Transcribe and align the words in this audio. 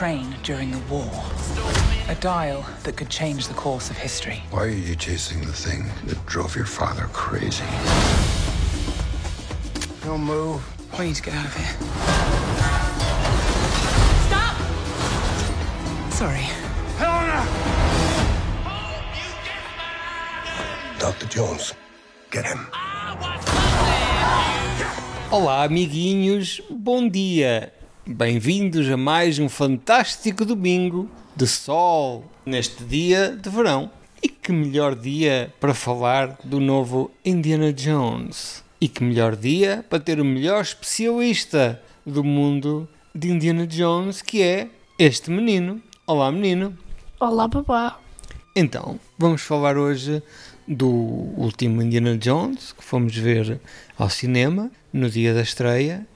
missing. 0.00 0.18
On 0.18 0.24
a 0.24 0.32
train 0.32 0.34
during 0.42 0.70
the 0.70 0.78
war. 0.88 1.10
A 2.08 2.14
dial 2.20 2.64
that 2.84 2.96
could 2.96 3.08
change 3.08 3.48
the 3.48 3.54
course 3.54 3.90
of 3.90 3.96
history. 3.96 4.42
Why 4.50 4.64
are 4.64 4.68
you 4.68 4.96
chasing 4.96 5.40
the 5.40 5.52
thing 5.52 5.90
that 6.06 6.24
drove 6.26 6.56
your 6.56 6.66
father 6.66 7.08
crazy? 7.12 7.64
Don't 10.04 10.22
move. 10.22 10.62
We 10.98 11.06
need 11.06 11.16
to 11.16 11.22
get 11.22 11.34
out 11.34 11.46
of 11.46 11.56
here. 11.56 11.74
Stop! 14.26 14.56
Sorry. 16.12 16.46
Helena! 16.98 17.46
Dr. 20.98 21.26
Jones, 21.26 21.74
get 22.30 22.44
him. 22.44 22.66
Olá, 25.30 25.62
amiguinhos, 25.62 26.60
bom 26.68 27.08
dia! 27.08 27.72
Bem-vindos 28.06 28.88
a 28.88 28.96
mais 28.96 29.38
um 29.38 29.46
fantástico 29.46 30.46
domingo 30.46 31.08
de 31.36 31.46
sol 31.46 32.24
neste 32.46 32.82
dia 32.82 33.36
de 33.36 33.50
verão. 33.50 33.90
E 34.22 34.28
que 34.28 34.50
melhor 34.52 34.96
dia 34.96 35.52
para 35.60 35.74
falar 35.74 36.38
do 36.42 36.58
novo 36.58 37.10
Indiana 37.22 37.70
Jones? 37.74 38.64
E 38.80 38.88
que 38.88 39.04
melhor 39.04 39.36
dia 39.36 39.84
para 39.88 40.00
ter 40.00 40.18
o 40.18 40.24
melhor 40.24 40.62
especialista 40.62 41.80
do 42.04 42.24
mundo 42.24 42.88
de 43.14 43.28
Indiana 43.28 43.66
Jones, 43.66 44.22
que 44.22 44.42
é 44.42 44.68
este 44.98 45.30
menino. 45.30 45.80
Olá, 46.06 46.32
menino! 46.32 46.76
Olá, 47.20 47.50
papá. 47.50 48.00
Então, 48.56 48.98
vamos 49.18 49.42
falar 49.42 49.76
hoje 49.76 50.22
do 50.66 50.88
último 50.88 51.82
Indiana 51.82 52.16
Jones 52.16 52.72
que 52.72 52.82
fomos 52.82 53.14
ver 53.14 53.60
ao 53.98 54.08
cinema 54.08 54.70
no 54.90 55.10
dia 55.10 55.34
da 55.34 55.42
estreia. 55.42 56.06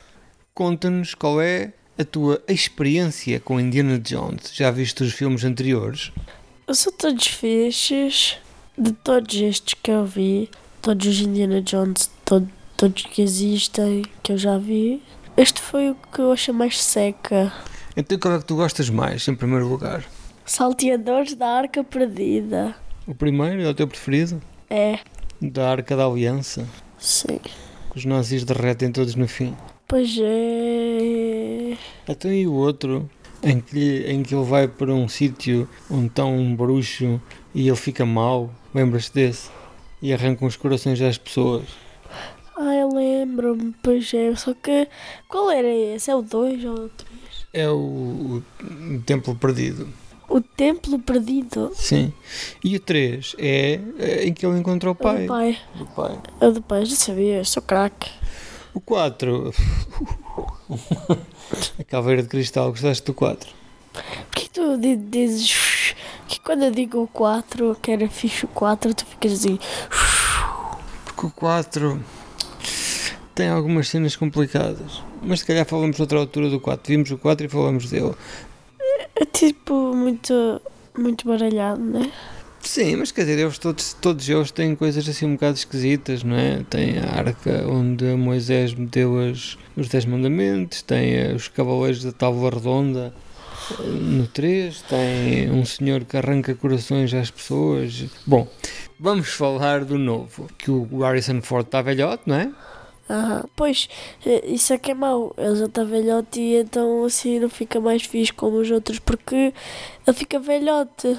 Conta-nos 0.57 1.15
qual 1.17 1.41
é 1.43 1.73
a 1.99 2.05
tua 2.05 2.41
experiência 2.47 3.41
com 3.41 3.59
Indiana 3.59 3.99
Jones. 3.99 4.53
Já 4.55 4.71
viste 4.71 5.03
os 5.03 5.13
filmes 5.13 5.43
anteriores? 5.45 6.13
São 6.73 6.93
todos 6.93 7.27
fixes. 7.27 8.39
De 8.79 8.93
todos 8.93 9.35
estes 9.35 9.75
que 9.83 9.91
eu 9.91 10.05
vi, 10.07 10.49
todos 10.83 11.07
os 11.09 11.21
Indiana 11.21 11.61
Jones, 11.61 12.09
todo- 12.25 12.49
todos 12.77 13.03
que 13.03 13.21
existem, 13.23 14.03
que 14.23 14.31
eu 14.33 14.39
já 14.39 14.57
vi, 14.59 15.01
este 15.37 15.61
foi 15.61 15.91
o 15.91 15.95
que 16.13 16.21
eu 16.21 16.31
achei 16.33 16.53
mais 16.55 16.81
seca. 16.83 17.53
Então 17.97 18.17
qual 18.19 18.35
é 18.35 18.39
que 18.39 18.45
tu 18.45 18.55
gostas 18.57 18.89
mais, 18.91 19.27
em 19.29 19.35
primeiro 19.35 19.67
lugar? 19.69 20.05
Salteadores 20.45 21.35
da 21.35 21.47
Arca 21.49 21.83
Perdida. 21.85 22.75
O 23.07 23.15
primeiro 23.15 23.61
é 23.63 23.69
o 23.69 23.75
teu 23.75 23.87
preferido? 23.89 24.41
É, 24.71 24.99
Da 25.41 25.71
Arca 25.71 25.97
da 25.97 26.05
Aliança, 26.07 26.67
sim. 26.99 27.39
que 27.93 27.99
os 27.99 28.05
nazis 28.05 28.43
derretem 28.45 28.91
todos 28.91 29.15
no 29.17 29.27
fim. 29.29 29.57
Pois 29.95 30.19
é. 30.21 31.77
Até 32.09 32.35
e 32.35 32.49
o 32.49 32.53
outro, 32.53 33.09
em 33.45 33.61
que, 33.61 34.05
em 34.09 34.25
que 34.25 34.35
ele 34.35 34.45
vai 34.45 34.67
para 34.67 34.93
um 34.93 35.07
sítio 35.07 35.69
onde 35.89 36.07
está 36.09 36.25
um 36.25 36.53
bruxo 36.57 37.23
e 37.55 37.69
ele 37.69 37.77
fica 37.77 38.05
mau, 38.05 38.51
lembras-te 38.75 39.15
desse? 39.15 39.51
E 40.03 40.13
arrancam 40.13 40.49
os 40.49 40.57
corações 40.57 41.01
às 41.01 41.17
pessoas. 41.17 41.63
Ah, 42.57 42.75
eu 42.75 42.89
lembro-me, 42.93 43.73
pois 43.85 44.13
é. 44.13 44.35
Só 44.35 44.53
que. 44.53 44.89
Qual 45.29 45.49
era 45.49 45.69
esse? 45.73 46.11
É 46.11 46.17
o 46.17 46.23
2 46.23 46.65
ou 46.65 46.75
o 46.75 46.89
3? 46.89 47.11
É 47.53 47.71
o, 47.71 47.77
o, 47.77 48.43
o 48.97 49.03
Templo 49.07 49.37
Perdido. 49.37 49.89
O 50.29 50.41
Templo 50.41 50.99
Perdido. 50.99 51.71
Sim. 51.73 52.13
E 52.65 52.75
o 52.75 52.81
3 52.81 53.37
é, 53.39 53.79
é 54.01 54.27
em 54.27 54.33
que 54.33 54.45
ele 54.45 54.59
encontra 54.59 54.91
o 54.91 54.93
É 54.93 54.97
pai. 54.97 55.23
do 55.23 55.29
pai. 55.29 55.59
Do 55.79 55.87
pai. 55.87 56.19
É 56.41 56.51
do 56.51 56.63
pai, 56.63 56.85
já 56.85 56.97
sabia, 56.97 57.37
eu 57.39 57.45
sou 57.45 57.63
craque. 57.63 58.11
O 58.75 58.81
4. 58.81 59.53
a 61.79 61.85
caveira 61.85 62.23
de 62.23 62.29
cristal, 62.29 62.71
gostaste 62.71 63.05
do 63.05 63.15
4? 63.15 63.49
Por 63.93 64.03
que 64.35 64.51
tu 64.51 64.77
di- 64.77 64.97
dizes 64.97 65.95
que 66.27 66.41
quando 66.41 66.65
eu 66.65 66.71
digo 66.71 67.03
o 67.03 67.09
4, 67.09 67.77
que 67.81 67.91
era 67.93 68.09
fixe 68.09 68.45
o 68.45 68.49
4, 68.49 68.95
tu 68.95 69.07
ficas 69.07 69.33
assim. 69.33 69.59
Porque 71.05 71.27
o 71.27 71.31
4 71.31 72.03
tem 73.35 73.49
algumas 73.49 73.89
cenas 73.89 74.17
complicadas. 74.17 75.03
Mas 75.23 75.41
se 75.41 75.47
calhar 75.47 75.65
falamos 75.65 75.99
outra 76.01 76.19
altura 76.19 76.51
do 76.51 76.61
4. 76.61 76.93
Vimos 76.93 77.11
o 77.11 77.19
4 77.19 77.47
e 77.47 77.49
falamos 77.49 77.89
dele. 77.91 78.15
É 79.17 79.25
tipo 79.25 79.95
muito. 79.95 80.61
muito 80.99 81.27
baralhado, 81.29 81.81
né? 81.81 82.11
Sim, 82.65 82.97
mas 82.97 83.13
quer 83.13 83.27
dizer, 83.27 83.39
eles 83.39 83.59
todos, 83.59 83.93
todos 83.93 84.29
eles 84.29 84.51
têm 84.51 84.75
coisas 84.75 85.07
assim 85.07 85.27
um 85.27 85.35
bocado 85.35 85.57
esquisitas, 85.57 86.25
não 86.25 86.35
é? 86.35 86.65
Tem 86.69 86.99
a 86.99 87.19
arca 87.19 87.67
onde 87.69 88.05
Moisés 88.17 88.75
meteu 88.75 89.19
as, 89.19 89.59
os 89.77 89.89
10 89.89 90.07
mandamentos, 90.07 90.81
tem 90.81 91.35
os 91.35 91.47
cavaleiros 91.47 92.03
da 92.03 92.11
tábua 92.11 92.51
redonda 92.51 93.15
eh, 93.71 93.83
no 93.83 94.27
3, 94.27 94.81
tem 94.83 95.51
um 95.51 95.65
senhor 95.65 96.05
que 96.05 96.17
arranca 96.17 96.55
corações 96.55 97.13
às 97.13 97.31
pessoas. 97.31 98.07
Bom, 98.27 98.49
vamos 98.99 99.29
falar 99.29 99.85
do 99.85 99.99
novo, 99.99 100.49
que 100.57 100.71
o 100.71 101.01
Harrison 101.01 101.43
Ford 101.43 101.67
está 101.67 101.83
velhote, 101.83 102.23
não 102.27 102.37
é? 102.37 102.51
Aham. 103.09 103.45
Pois, 103.55 103.89
eh, 104.25 104.43
isso 104.47 104.73
é 104.73 104.79
que 104.79 104.91
é 104.91 104.95
mau. 104.95 105.35
Ele 105.37 105.57
já 105.57 105.67
está 105.67 105.85
velhote 105.85 106.41
e 106.41 106.57
então 106.57 107.05
assim 107.05 107.39
não 107.39 107.51
fica 107.51 107.79
mais 107.79 108.03
fixe 108.03 108.33
como 108.33 108.57
os 108.57 108.71
outros 108.71 108.99
porque 108.99 109.53
ele 110.07 110.17
fica 110.17 110.41
velhote. 110.41 111.17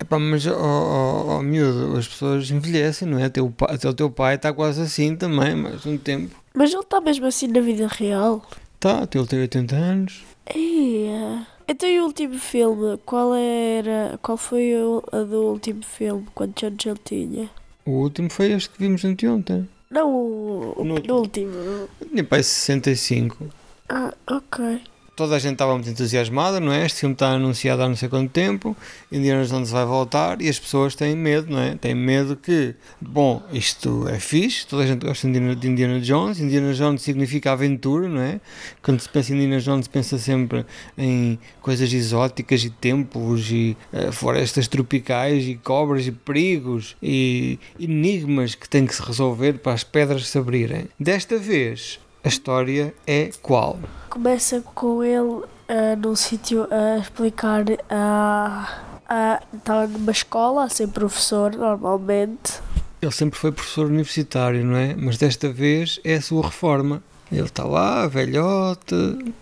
Epá, 0.00 0.18
mas, 0.18 0.46
ó 0.46 0.56
ó, 0.56 1.36
ó, 1.36 1.42
miúdo, 1.42 1.98
as 1.98 2.08
pessoas 2.08 2.50
envelhecem, 2.50 3.06
não 3.06 3.18
é? 3.18 3.24
Até 3.24 3.42
o, 3.42 3.52
até 3.68 3.86
o 3.86 3.92
teu 3.92 4.10
pai 4.10 4.36
está 4.36 4.50
quase 4.52 4.80
assim 4.80 5.14
também, 5.14 5.54
mais 5.54 5.84
um 5.84 5.98
tempo. 5.98 6.34
Mas 6.54 6.72
ele 6.72 6.80
está 6.82 7.00
mesmo 7.00 7.26
assim 7.26 7.46
na 7.48 7.60
vida 7.60 7.86
real. 7.86 8.42
Tá, 8.80 9.06
ele 9.14 9.26
tem 9.26 9.40
80 9.40 9.76
anos. 9.76 10.22
Eia. 10.54 11.46
Então 11.68 11.88
e 11.88 12.00
o 12.00 12.04
último 12.06 12.38
filme? 12.38 12.98
Qual 13.04 13.34
era. 13.34 14.18
Qual 14.22 14.38
foi 14.38 14.74
o, 14.74 15.04
a 15.12 15.18
do 15.20 15.42
último 15.52 15.84
filme? 15.84 16.26
Quantos 16.34 16.64
anos 16.64 16.84
ele 16.86 16.98
tinha? 17.04 17.50
O 17.84 17.90
último 17.90 18.30
foi 18.30 18.52
este 18.52 18.70
que 18.70 18.78
vimos 18.78 19.04
anteontem. 19.04 19.68
Não, 19.90 20.10
o, 20.12 20.70
o 20.76 21.00
penúltimo. 21.00 21.88
Tinha 22.08 22.24
pai 22.24 22.42
65. 22.42 23.46
Ah, 23.88 24.14
ok. 24.26 24.80
Toda 25.20 25.36
a 25.36 25.38
gente 25.38 25.52
estava 25.52 25.74
muito 25.74 25.90
entusiasmada, 25.90 26.58
não 26.58 26.72
é? 26.72 26.86
Este 26.86 27.00
filme 27.00 27.12
está 27.12 27.32
anunciado 27.32 27.82
há 27.82 27.88
não 27.90 27.94
sei 27.94 28.08
quanto 28.08 28.30
tempo, 28.30 28.74
Indiana 29.12 29.44
Jones 29.44 29.70
vai 29.70 29.84
voltar 29.84 30.40
e 30.40 30.48
as 30.48 30.58
pessoas 30.58 30.94
têm 30.94 31.14
medo, 31.14 31.52
não 31.52 31.60
é? 31.60 31.74
Têm 31.74 31.94
medo 31.94 32.34
que, 32.36 32.74
bom, 32.98 33.42
isto 33.52 34.08
é 34.08 34.18
fixe, 34.18 34.66
toda 34.66 34.82
a 34.82 34.86
gente 34.86 35.04
gosta 35.04 35.28
de 35.28 35.68
Indiana, 35.68 36.00
Jones, 36.00 36.40
Indiana 36.40 36.72
Jones 36.72 37.02
significa 37.02 37.52
aventura, 37.52 38.08
não 38.08 38.22
é? 38.22 38.40
Quando 38.80 38.98
se 38.98 39.10
pensa 39.10 39.34
em 39.34 39.36
Indiana 39.36 39.60
Jones, 39.60 39.88
pensa 39.88 40.16
sempre 40.16 40.64
em 40.96 41.38
coisas 41.60 41.92
exóticas 41.92 42.64
e 42.64 42.70
templos 42.70 43.50
e 43.50 43.76
eh, 43.92 44.10
florestas 44.10 44.68
tropicais 44.68 45.46
e 45.46 45.54
cobras 45.54 46.06
e 46.06 46.12
perigos 46.12 46.96
e 47.02 47.58
enigmas 47.78 48.54
que 48.54 48.66
têm 48.66 48.86
que 48.86 48.94
se 48.94 49.02
resolver 49.02 49.58
para 49.58 49.74
as 49.74 49.84
pedras 49.84 50.26
se 50.28 50.38
abrirem. 50.38 50.86
Desta 50.98 51.36
vez, 51.36 52.00
a 52.24 52.28
história 52.28 52.94
é 53.06 53.30
qual? 53.42 53.78
Começa 54.08 54.60
com 54.74 55.02
ele 55.02 55.44
ah, 55.68 55.96
num 55.96 56.16
sítio 56.16 56.66
a 56.70 56.98
explicar. 56.98 57.64
ah, 57.88 58.80
ah, 59.08 59.42
Estava 59.54 59.86
numa 59.86 60.10
escola 60.12 60.64
a 60.64 60.68
ser 60.68 60.88
professor, 60.88 61.52
normalmente. 61.52 62.60
Ele 63.00 63.12
sempre 63.12 63.38
foi 63.38 63.50
professor 63.52 63.86
universitário, 63.86 64.64
não 64.64 64.76
é? 64.76 64.94
Mas 64.94 65.16
desta 65.16 65.50
vez 65.50 66.00
é 66.04 66.16
a 66.16 66.20
sua 66.20 66.42
reforma. 66.42 67.02
Ele 67.32 67.42
está 67.42 67.62
lá, 67.64 68.06
velhote, 68.08 68.94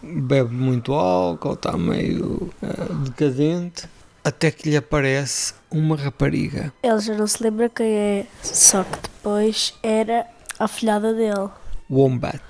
bebe 0.02 0.54
muito 0.54 0.92
álcool, 0.92 1.54
está 1.54 1.76
meio 1.76 2.50
ah, 2.62 2.92
decadente, 3.04 3.88
até 4.22 4.50
que 4.50 4.68
lhe 4.68 4.76
aparece 4.76 5.54
uma 5.70 5.96
rapariga. 5.96 6.70
Ele 6.82 7.00
já 7.00 7.14
não 7.14 7.26
se 7.26 7.42
lembra 7.42 7.70
quem 7.70 7.86
é, 7.86 8.26
só 8.42 8.84
que 8.84 8.98
depois 9.00 9.72
era 9.82 10.26
a 10.58 10.68
filhada 10.68 11.14
dele. 11.14 11.48
Wombat. 11.90 12.42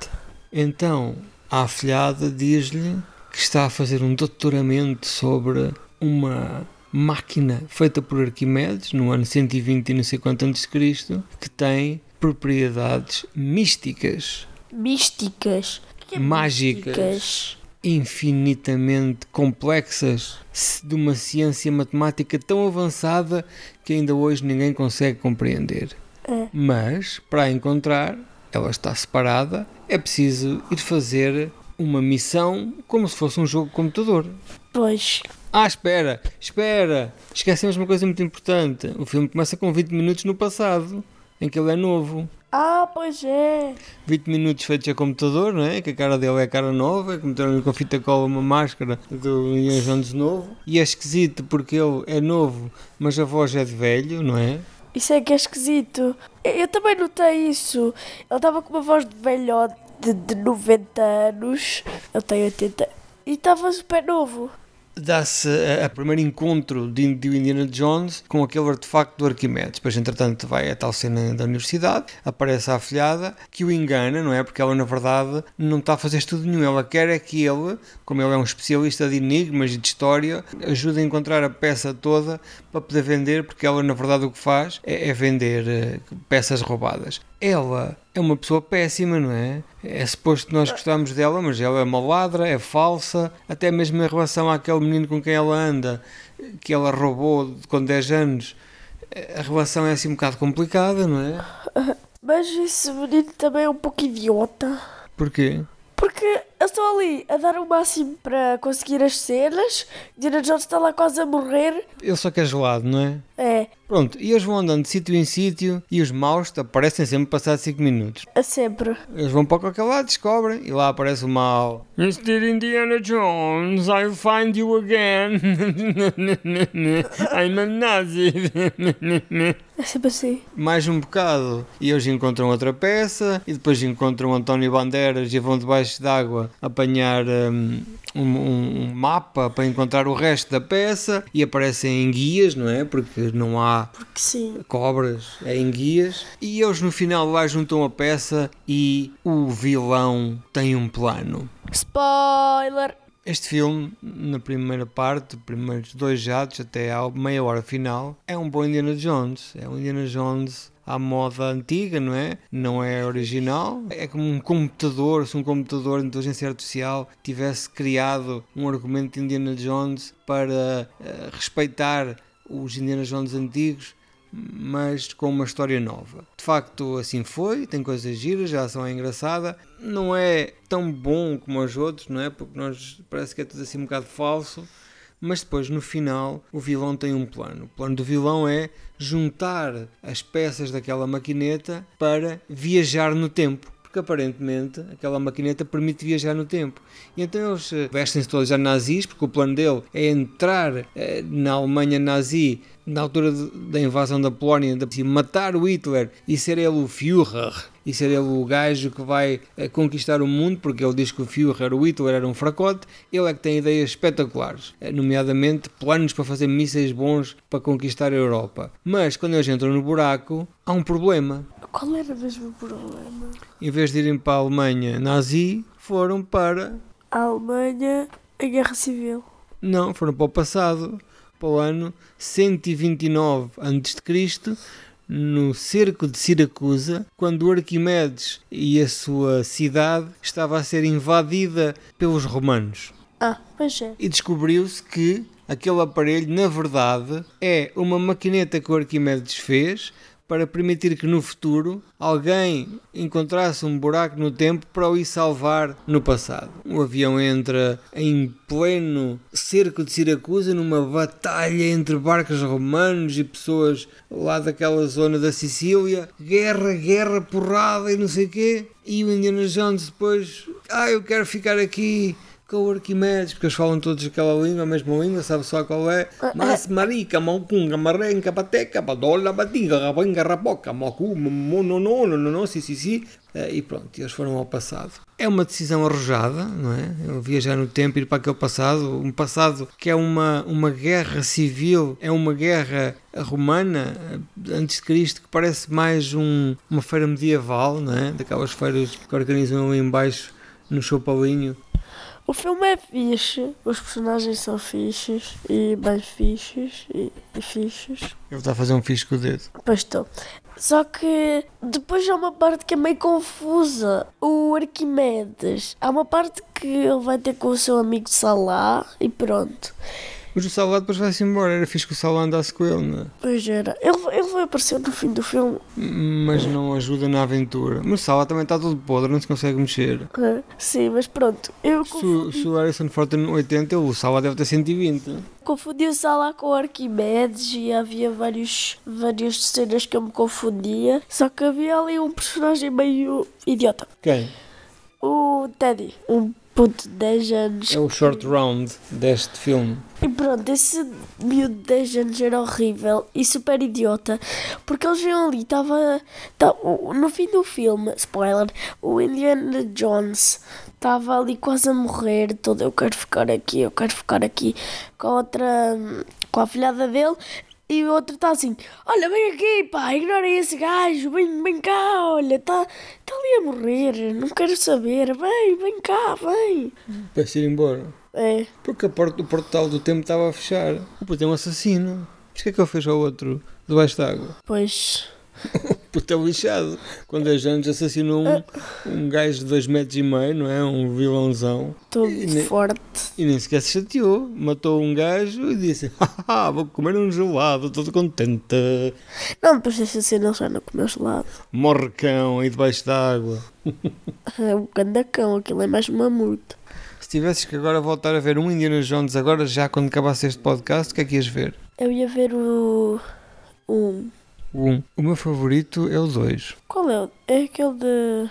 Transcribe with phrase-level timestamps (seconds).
[0.52, 1.16] Então,
[1.50, 2.96] a afilhada diz-lhe
[3.32, 9.88] que está a fazer um doutoramento sobre uma máquina feita por Arquimedes no ano 120
[9.88, 14.46] e não sei quanto antes de Cristo, que tem propriedades místicas.
[14.72, 15.80] Místicas.
[16.10, 16.96] É Mágicas.
[16.96, 17.58] místicas?
[17.82, 20.38] infinitamente complexas
[20.82, 23.44] de uma ciência matemática tão avançada
[23.84, 25.96] que ainda hoje ninguém consegue compreender.
[26.24, 26.48] É.
[26.52, 28.18] Mas, para a encontrar,
[28.52, 33.72] ela está separada, é preciso ir fazer uma missão como se fosse um jogo de
[33.74, 34.26] computador.
[34.72, 35.22] Pois,
[35.52, 38.92] Ah, espera, espera, esquecemos uma coisa muito importante.
[38.98, 41.02] O filme começa com 20 minutos no passado.
[41.40, 42.28] em que ele é novo.
[42.50, 43.72] Ah, pois é.
[44.06, 45.80] 20 minutos feitos a computador, não é?
[45.80, 48.98] Que a cara dele é a cara nova, que meteram-lhe com fita cola uma máscara
[49.08, 50.48] do Indiana Jones novo.
[50.66, 54.58] E é esquisito porque ele é novo, mas a voz é de velho, não é?
[54.94, 56.16] Isso é que é esquisito.
[56.42, 57.94] Eu, eu também notei isso.
[58.30, 61.84] Ele estava com uma voz de velhote de, de 90 anos.
[62.14, 62.88] Ele tem 80.
[63.26, 64.50] E estava super novo.
[65.00, 65.48] Dá-se
[65.84, 69.74] a primeiro encontro de, de Indiana Jones com aquele artefacto do Arquimedes.
[69.74, 74.32] Depois, entretanto, vai a tal cena da universidade, aparece a afilhada que o engana, não
[74.32, 74.42] é?
[74.42, 76.64] Porque ela, na verdade, não está a fazer estudo nenhum.
[76.64, 80.44] Ela quer é que ele, como ele é um especialista de enigmas e de história,
[80.66, 82.40] ajude a encontrar a peça toda
[82.70, 86.60] para poder vender, porque ela, na verdade, o que faz é, é vender eh, peças
[86.60, 87.20] roubadas.
[87.40, 89.62] Ela é uma pessoa péssima, não é?
[89.84, 94.02] É suposto que nós gostamos dela, mas ela é uma ladra, é falsa, até mesmo
[94.02, 96.02] em relação àquele menino com quem ela anda,
[96.60, 98.56] que ela roubou com 10 anos,
[99.36, 101.96] a relação é assim um bocado complicada, não é?
[102.20, 104.80] Mas esse menino também é um pouco idiota.
[105.16, 105.62] Porquê?
[105.96, 109.86] Porque eles estão ali a dar o máximo para conseguir as cenas.
[110.16, 111.84] Indiana Jones está lá quase a morrer.
[112.00, 113.18] Ele só quer gelado, não é?
[113.36, 113.57] É,
[113.88, 117.62] Pronto, e eles vão andando de sítio em sítio e os maus aparecem sempre passados
[117.62, 118.26] 5 minutos.
[118.34, 118.94] a sempre.
[119.14, 121.86] Eles vão para qualquer lado, descobrem e lá aparece o mal.
[121.96, 122.50] Mr.
[122.50, 125.40] Indiana Jones, I'll find you again.
[127.32, 128.32] I'm a Nazi.
[129.78, 130.42] É sempre assim.
[130.56, 135.56] Mais um bocado e eles encontram outra peça e depois encontram António Bandeiras e vão
[135.56, 137.80] debaixo d'água apanhar hum,
[138.12, 142.68] um, um- um mapa para encontrar o resto da peça e aparecem em guias, não
[142.68, 142.84] é?
[142.84, 147.88] Porque não há Porque cobras é em guias e eles no final lá juntam a
[147.90, 151.48] peça e o vilão tem um plano.
[151.70, 152.96] Spoiler!
[153.28, 158.38] Este filme, na primeira parte, os primeiros dois jatos até à meia hora final, é
[158.38, 159.52] um bom Indiana Jones.
[159.54, 162.38] É um Indiana Jones à moda antiga, não é?
[162.50, 163.82] Não é original.
[163.90, 169.20] É como um computador, se um computador de inteligência artificial tivesse criado um argumento de
[169.20, 172.16] Indiana Jones para eh, respeitar
[172.48, 173.94] os Indiana Jones antigos,
[174.32, 176.24] mas com uma história nova.
[176.36, 181.38] De facto, assim foi, tem coisas giras, já ação é engraçada, não é tão bom
[181.38, 182.30] como os outros, não é?
[182.30, 184.66] Porque nós parece que é tudo assim um bocado falso,
[185.20, 187.64] mas depois no final o vilão tem um plano.
[187.64, 193.72] O plano do vilão é juntar as peças daquela maquineta para viajar no tempo.
[193.88, 196.78] Porque aparentemente aquela maquineta permite viajar no tempo.
[197.16, 201.24] E então eles eh, vestem-se todos já nazis, porque o plano dele é entrar eh,
[201.26, 206.36] na Alemanha nazi na altura de- da invasão da Polónia, de matar o Hitler e
[206.38, 207.52] ser ele o Führer.
[207.84, 211.22] E ser ele o gajo que vai eh, conquistar o mundo, porque ele diz que
[211.22, 212.86] o Führer, o Hitler, era um fracote.
[213.10, 218.12] Ele é que tem ideias espetaculares, eh, nomeadamente planos para fazer mísseis bons para conquistar
[218.12, 218.70] a Europa.
[218.84, 221.46] Mas quando eles entram no buraco, há um problema.
[221.78, 223.30] Qual era mesmo o problema?
[223.62, 226.76] Em vez de irem para a Alemanha nazi, foram para.
[227.08, 229.22] A Alemanha, a Guerra Civil.
[229.62, 231.00] Não, foram para o passado,
[231.38, 234.56] para o ano 129 a.C.,
[235.08, 241.74] no cerco de Siracusa, quando o Arquimedes e a sua cidade estava a ser invadida
[241.96, 242.92] pelos romanos.
[243.20, 243.94] Ah, pois é.
[244.00, 249.92] E descobriu-se que aquele aparelho, na verdade, é uma maquineta que o Arquimedes fez
[250.28, 255.74] para permitir que no futuro alguém encontrasse um buraco no tempo para o ir salvar
[255.86, 256.50] no passado.
[256.66, 263.88] O avião entra em pleno cerco de Siracusa numa batalha entre barcos romanos e pessoas
[264.10, 266.08] lá daquela zona da Sicília.
[266.20, 268.66] Guerra, guerra, porrada e não sei o quê.
[268.84, 272.16] E o Indiana Jones depois, ah, eu quero ficar aqui
[272.48, 275.90] com o Arquimedes, porque eles falam todos aquela língua, a mesma língua, sabe só qual
[275.90, 276.08] é?
[276.34, 282.74] Mas marica, malcunga, marrenca, pateca, padola, batiga, rabanga, rapoca, mocu, monono, no, no, si, si,
[282.74, 283.06] si.
[283.34, 284.92] Eh, E pronto, eles foram ao passado.
[285.18, 286.94] É uma decisão arrojada, não é?
[287.06, 291.22] Eu viajar no tempo, ir para aquele passado, um passado que é uma, uma guerra
[291.22, 297.06] civil, é uma guerra romana, eh, antes de Cristo, que parece mais um, uma feira
[297.06, 298.12] medieval, não é?
[298.12, 300.32] Daquelas feiras que organizam ali embaixo
[300.70, 301.56] no Chopalinho.
[302.28, 308.14] O filme é fixe, os personagens são fixes e bem fixes e, e fixes.
[308.30, 309.44] Ele está a fazer um fixe com o dedo.
[309.64, 310.06] Pois estou.
[310.54, 314.06] Só que depois há uma parte que é meio confusa.
[314.20, 319.08] O Arquimedes, há uma parte que ele vai ter com o seu amigo Salah e
[319.08, 319.74] pronto.
[320.34, 321.52] Mas o Salvador depois vai-se embora.
[321.52, 323.06] Era fixe que o Salvador andasse com ele, não é?
[323.20, 323.76] Pois era.
[323.80, 325.58] Ele, ele vai aparecer no fim do filme.
[325.76, 327.80] Mas não ajuda na aventura.
[327.84, 330.08] Mas o Salvador também está todo podre, não se consegue mexer.
[330.14, 331.52] Ah, Sim, mas pronto.
[331.64, 335.16] Eu Se, o- confundi, se o Harrison Ford tem 80, o Salvador deve ter 120.
[335.44, 341.02] confundi o Salah com o Arquimedes e havia vários, várias cenas que eu me confundia.
[341.08, 343.88] Só que havia ali um personagem meio idiota.
[344.02, 344.28] Quem?
[345.00, 345.94] O Teddy.
[346.08, 347.72] Um puto de 10 anos.
[347.72, 349.78] É o short round deste filme.
[350.02, 350.84] E pronto, esse
[351.22, 354.18] miúdo de 10 anos era horrível e super idiota,
[354.66, 356.00] porque eles viam ali, estava.
[356.96, 358.48] no fim do filme, spoiler,
[358.82, 360.40] o Indiana Jones
[360.74, 364.56] estava ali quase a morrer, todo eu quero ficar aqui, eu quero ficar aqui
[364.98, 365.78] com a outra.
[366.32, 367.14] com a filhada dele.
[367.70, 368.56] E o outro está assim,
[368.86, 373.40] olha, vem aqui, pá, ignorem esse gajo, vem, vem cá, olha, está tá ali a
[373.42, 376.72] morrer, não quero saber, vem, vem cá, vem.
[377.12, 377.92] Para se ir embora.
[378.14, 380.76] É, Porque a porta, o portal do tempo estava a fechar.
[381.00, 382.08] O puto é um assassino.
[382.30, 384.36] O que é que ele fez ao outro debaixo d'água?
[384.46, 385.06] pois.
[385.88, 386.78] O puto um lixado.
[387.06, 388.42] Com 10 anos assassinou um,
[388.86, 390.62] um gajo de 2 metros e meio, não é?
[390.62, 391.74] Um vilãozão.
[391.90, 392.78] Todo E ne- forte.
[393.16, 394.28] E nem sequer se chateou.
[394.28, 395.90] Matou um gajo e disse:
[396.28, 398.54] Haha, vou comer um gelado, todo contente.
[399.42, 401.26] Não, depois dessa cena já não comeu gelado.
[401.50, 403.42] Morre cão aí debaixo d'água.
[404.38, 406.56] É um candacão, aquilo é mais mamute.
[407.00, 410.38] Se tivesses que agora voltar a ver um Indiana Jones, agora já quando acabasse este
[410.40, 411.54] podcast, o que é que ias ver?
[411.78, 413.00] Eu ia ver o.
[413.68, 414.08] Um.
[414.52, 414.82] O 1.
[414.96, 416.56] O meu favorito é o 2.
[416.66, 417.08] Qual é?
[417.26, 418.30] É aquele de.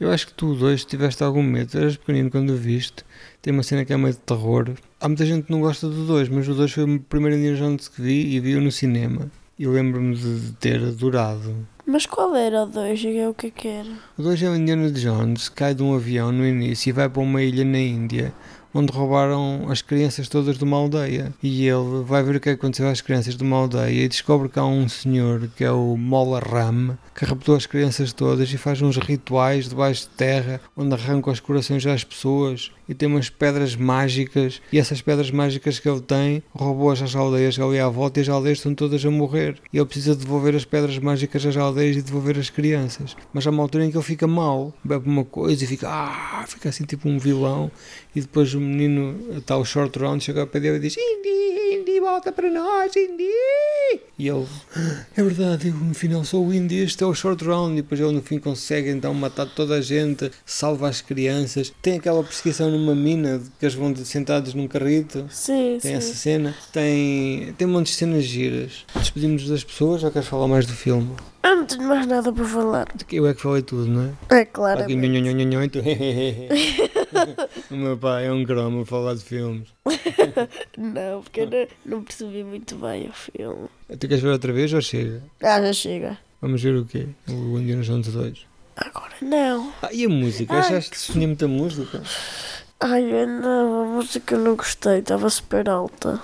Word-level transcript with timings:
Eu 0.00 0.10
acho 0.10 0.28
que 0.28 0.34
tu, 0.34 0.52
o 0.52 0.54
2, 0.54 0.84
tiveste 0.84 1.22
algum 1.22 1.42
medo. 1.42 1.76
Eras 1.76 1.96
pequenino 1.96 2.30
quando 2.30 2.50
o 2.50 2.56
viste. 2.56 3.04
Tem 3.42 3.52
uma 3.52 3.62
cena 3.62 3.84
que 3.84 3.92
é 3.92 3.96
meio 3.96 4.14
de 4.14 4.20
terror. 4.20 4.70
Há 5.00 5.08
muita 5.08 5.26
gente 5.26 5.44
que 5.44 5.52
não 5.52 5.60
gosta 5.60 5.88
do 5.88 6.06
2, 6.06 6.30
mas 6.30 6.48
o 6.48 6.54
2 6.54 6.72
foi 6.72 6.84
o 6.84 7.00
primeiro 7.00 7.36
Indiana 7.36 7.58
Jones 7.58 7.88
que 7.88 8.00
vi 8.00 8.34
e 8.34 8.40
vi-o 8.40 8.60
no 8.60 8.72
cinema. 8.72 9.30
E 9.58 9.66
lembro-me 9.66 10.14
de 10.14 10.52
ter 10.52 10.82
adorado. 10.82 11.54
Mas 11.84 12.06
qual 12.06 12.34
era 12.34 12.62
o 12.62 12.66
2? 12.66 13.04
É 13.04 13.28
o 13.28 13.34
que 13.34 13.48
é 13.48 13.50
que 13.50 13.68
era? 13.68 13.90
O 14.16 14.22
2 14.22 14.42
é 14.42 14.48
o 14.48 14.56
Indiana 14.56 14.90
Jones, 14.90 15.48
cai 15.48 15.74
de 15.74 15.82
um 15.82 15.94
avião 15.94 16.32
no 16.32 16.46
início 16.46 16.88
e 16.88 16.92
vai 16.92 17.08
para 17.08 17.20
uma 17.22 17.42
ilha 17.42 17.64
na 17.64 17.78
Índia, 17.78 18.32
onde 18.74 18.92
roubaram 18.92 19.66
as 19.70 19.82
crianças 19.82 20.28
todas 20.28 20.58
de 20.58 20.64
uma 20.64 20.76
aldeia. 20.76 21.32
E 21.42 21.66
ele 21.66 22.02
vai 22.04 22.22
ver 22.22 22.36
o 22.36 22.40
que 22.40 22.50
aconteceu 22.50 22.88
às 22.88 23.00
crianças 23.00 23.36
de 23.36 23.42
uma 23.42 23.56
aldeia 23.56 24.04
e 24.04 24.08
descobre 24.08 24.48
que 24.48 24.58
há 24.58 24.64
um 24.64 24.88
senhor, 24.88 25.48
que 25.56 25.64
é 25.64 25.70
o 25.70 25.96
Mola 25.96 26.40
Ram, 26.40 26.96
que 27.14 27.24
raptou 27.24 27.56
as 27.56 27.66
crianças 27.66 28.12
todas 28.12 28.52
e 28.52 28.58
faz 28.58 28.80
uns 28.80 28.96
rituais 28.96 29.68
debaixo 29.68 30.02
de 30.02 30.08
terra, 30.10 30.60
onde 30.76 30.94
arranca 30.94 31.30
os 31.30 31.40
corações 31.40 31.84
às 31.86 32.04
pessoas 32.04 32.70
e 32.88 32.94
tem 32.94 33.08
umas 33.08 33.28
pedras 33.28 33.76
mágicas. 33.76 34.62
E 34.72 34.78
essas 34.78 35.02
pedras 35.02 35.30
mágicas 35.30 35.78
que 35.78 35.88
ele 35.88 36.00
tem, 36.00 36.42
roubou-as 36.54 37.02
às 37.02 37.14
aldeias 37.14 37.58
ali 37.58 37.78
à 37.78 37.88
volta 37.88 38.18
e 38.18 38.22
as 38.22 38.28
aldeias 38.28 38.58
estão 38.58 38.74
todas 38.74 39.04
a 39.04 39.10
morrer. 39.10 39.58
E 39.72 39.76
ele 39.76 39.86
precisa 39.86 40.16
devolver 40.16 40.56
as 40.56 40.64
pedras 40.64 40.98
mágicas 40.98 41.44
às 41.44 41.56
aldeias 41.56 41.96
e 41.96 42.02
devolver 42.02 42.38
as 42.38 42.48
crianças. 42.48 43.16
Mas 43.32 43.46
há 43.46 43.50
uma 43.50 43.62
altura 43.62 43.84
em 43.84 43.90
que 43.90 43.96
ele 43.96 44.04
fica 44.04 44.26
mal, 44.26 44.72
bebe 44.82 45.08
uma 45.08 45.24
coisa 45.24 45.62
e 45.62 45.66
fica, 45.66 45.88
ah, 45.88 46.44
fica 46.46 46.70
assim 46.70 46.84
tipo 46.84 47.08
um 47.08 47.18
vilão. 47.18 47.70
E 48.14 48.20
depois 48.20 48.54
o 48.58 48.60
menino, 48.60 49.16
está 49.38 49.56
o 49.56 49.64
short 49.64 49.98
round, 49.98 50.22
chega 50.22 50.40
ao 50.42 50.46
pé 50.46 50.60
dele 50.60 50.76
e 50.76 50.80
diz: 50.80 50.96
Indy, 50.96 51.76
Indy, 51.80 52.00
volta 52.00 52.30
para 52.32 52.50
nós, 52.50 52.94
Indy! 52.96 53.24
E 54.18 54.28
ele, 54.28 54.46
"Ah, 54.76 55.04
é 55.16 55.22
verdade, 55.22 55.68
eu 55.68 55.74
no 55.74 55.94
final 55.94 56.24
sou 56.24 56.46
o 56.46 56.52
Indy, 56.52 56.76
este 56.82 57.02
é 57.04 57.06
o 57.06 57.14
short 57.14 57.42
round. 57.44 57.72
E 57.72 57.82
depois 57.82 58.00
ele 58.00 58.12
no 58.12 58.20
fim 58.22 58.38
consegue 58.38 58.90
então 58.90 59.14
matar 59.14 59.46
toda 59.46 59.76
a 59.76 59.80
gente, 59.80 60.30
salva 60.44 60.88
as 60.88 61.00
crianças. 61.00 61.72
Tem 61.80 61.96
aquela 61.98 62.22
perseguição 62.22 62.70
numa 62.70 62.94
mina 62.94 63.40
que 63.58 63.64
eles 63.64 63.74
vão 63.74 63.94
sentados 63.96 64.54
num 64.54 64.66
carrito. 64.68 65.24
Sim, 65.30 65.78
Tem 65.80 65.92
sim. 65.92 65.94
essa 65.96 66.14
cena, 66.14 66.54
tem, 66.72 67.54
tem 67.56 67.66
um 67.66 67.70
monte 67.70 67.86
de 67.86 67.92
cenas 67.94 68.24
giras. 68.24 68.84
Despedimos 68.96 69.48
das 69.48 69.62
pessoas 69.64 70.02
ou 70.02 70.10
queres 70.10 70.28
falar 70.28 70.48
mais 70.48 70.66
do 70.66 70.72
filme? 70.72 71.08
Eu 71.42 71.56
não 71.56 71.64
tenho 71.64 71.84
mais 71.88 72.06
nada 72.06 72.32
para 72.32 72.44
falar. 72.44 72.88
Eu 73.10 73.26
é 73.26 73.32
que 73.32 73.40
falei 73.40 73.62
tudo, 73.62 73.86
não 73.86 74.02
é? 74.30 74.36
É 74.36 74.40
Aqui, 74.42 74.52
claro. 74.52 74.80
nho, 74.88 74.96
nho, 75.08 75.20
nho, 75.34 75.46
nho, 75.46 75.64
e 75.64 75.68
tu, 75.68 75.78
O 77.70 77.76
meu 77.76 77.96
pai 77.96 78.26
é 78.26 78.32
um 78.32 78.44
cromo 78.44 78.82
a 78.82 78.86
falar 78.86 79.14
de 79.14 79.22
filmes. 79.22 79.68
Não, 80.76 81.22
porque 81.22 81.40
eu 81.40 81.50
não, 81.50 81.66
não 81.84 82.02
percebi 82.04 82.44
muito 82.44 82.76
bem 82.76 83.08
o 83.08 83.12
filme. 83.12 83.68
Tu 83.88 84.08
queres 84.08 84.20
ver 84.22 84.30
outra 84.30 84.52
vez 84.52 84.72
ou 84.72 84.80
chega? 84.80 85.22
Ah, 85.42 85.60
já 85.60 85.72
chega. 85.72 86.18
Vamos 86.40 86.62
ver 86.62 86.76
o 86.76 86.84
quê? 86.84 87.08
O 87.28 87.58
Indiana 87.58 87.82
Jones 87.82 88.08
2. 88.08 88.46
Agora 88.76 89.14
não. 89.20 89.72
Ah, 89.82 89.92
e 89.92 90.04
a 90.04 90.08
música? 90.08 90.54
Ai, 90.54 90.60
Achaste 90.60 90.90
que 90.90 91.12
tinha 91.12 91.26
muita 91.26 91.48
música? 91.48 92.00
Ai, 92.78 93.02
eu 93.02 93.26
não, 93.26 93.82
a 93.82 93.86
música 93.96 94.36
eu 94.36 94.38
não 94.38 94.54
gostei, 94.54 94.98
estava 95.00 95.28
super 95.28 95.68
alta. 95.68 96.20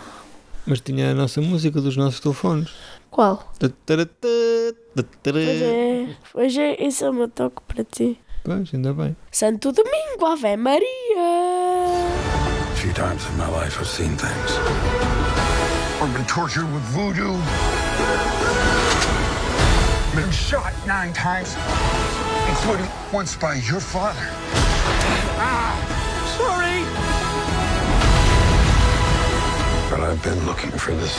Mas 0.64 0.80
tinha 0.80 1.10
a 1.10 1.14
nossa 1.14 1.40
música 1.40 1.80
dos 1.80 1.96
nossos 1.96 2.20
telefones. 2.20 2.70
Qual? 3.10 3.52
Pois 3.58 5.36
é, 5.36 6.16
pois 6.32 6.56
é, 6.56 6.84
esse 6.84 7.04
é 7.04 7.10
o 7.10 7.12
meu 7.12 7.28
toque 7.28 7.60
para 7.66 7.84
ti. 7.84 8.18
Pois, 8.44 8.74
ainda 8.74 8.92
bem. 8.92 9.16
Santo 9.30 9.72
Domingo, 9.72 10.26
Ave 10.26 10.56
Maria! 10.56 10.84
A 11.16 12.76
few 12.76 12.92
times 12.92 13.26
in 13.30 13.38
my 13.38 13.48
life, 13.48 13.80
I've 13.80 13.86
seen 13.86 14.18
things. 14.18 14.50
I've 15.98 16.12
been 16.12 16.26
tortured 16.26 16.70
with 16.70 16.82
voodoo. 16.92 17.32
Been 20.14 20.30
shot 20.30 20.74
nine 20.86 21.14
times, 21.14 21.56
including 22.50 22.86
once 23.14 23.34
by 23.34 23.54
your 23.54 23.80
father. 23.80 24.28
Ah, 25.40 25.72
sorry. 26.36 26.84
But 29.88 30.00
I've 30.06 30.22
been 30.22 30.44
looking 30.44 30.70
for 30.70 30.92
this 30.94 31.16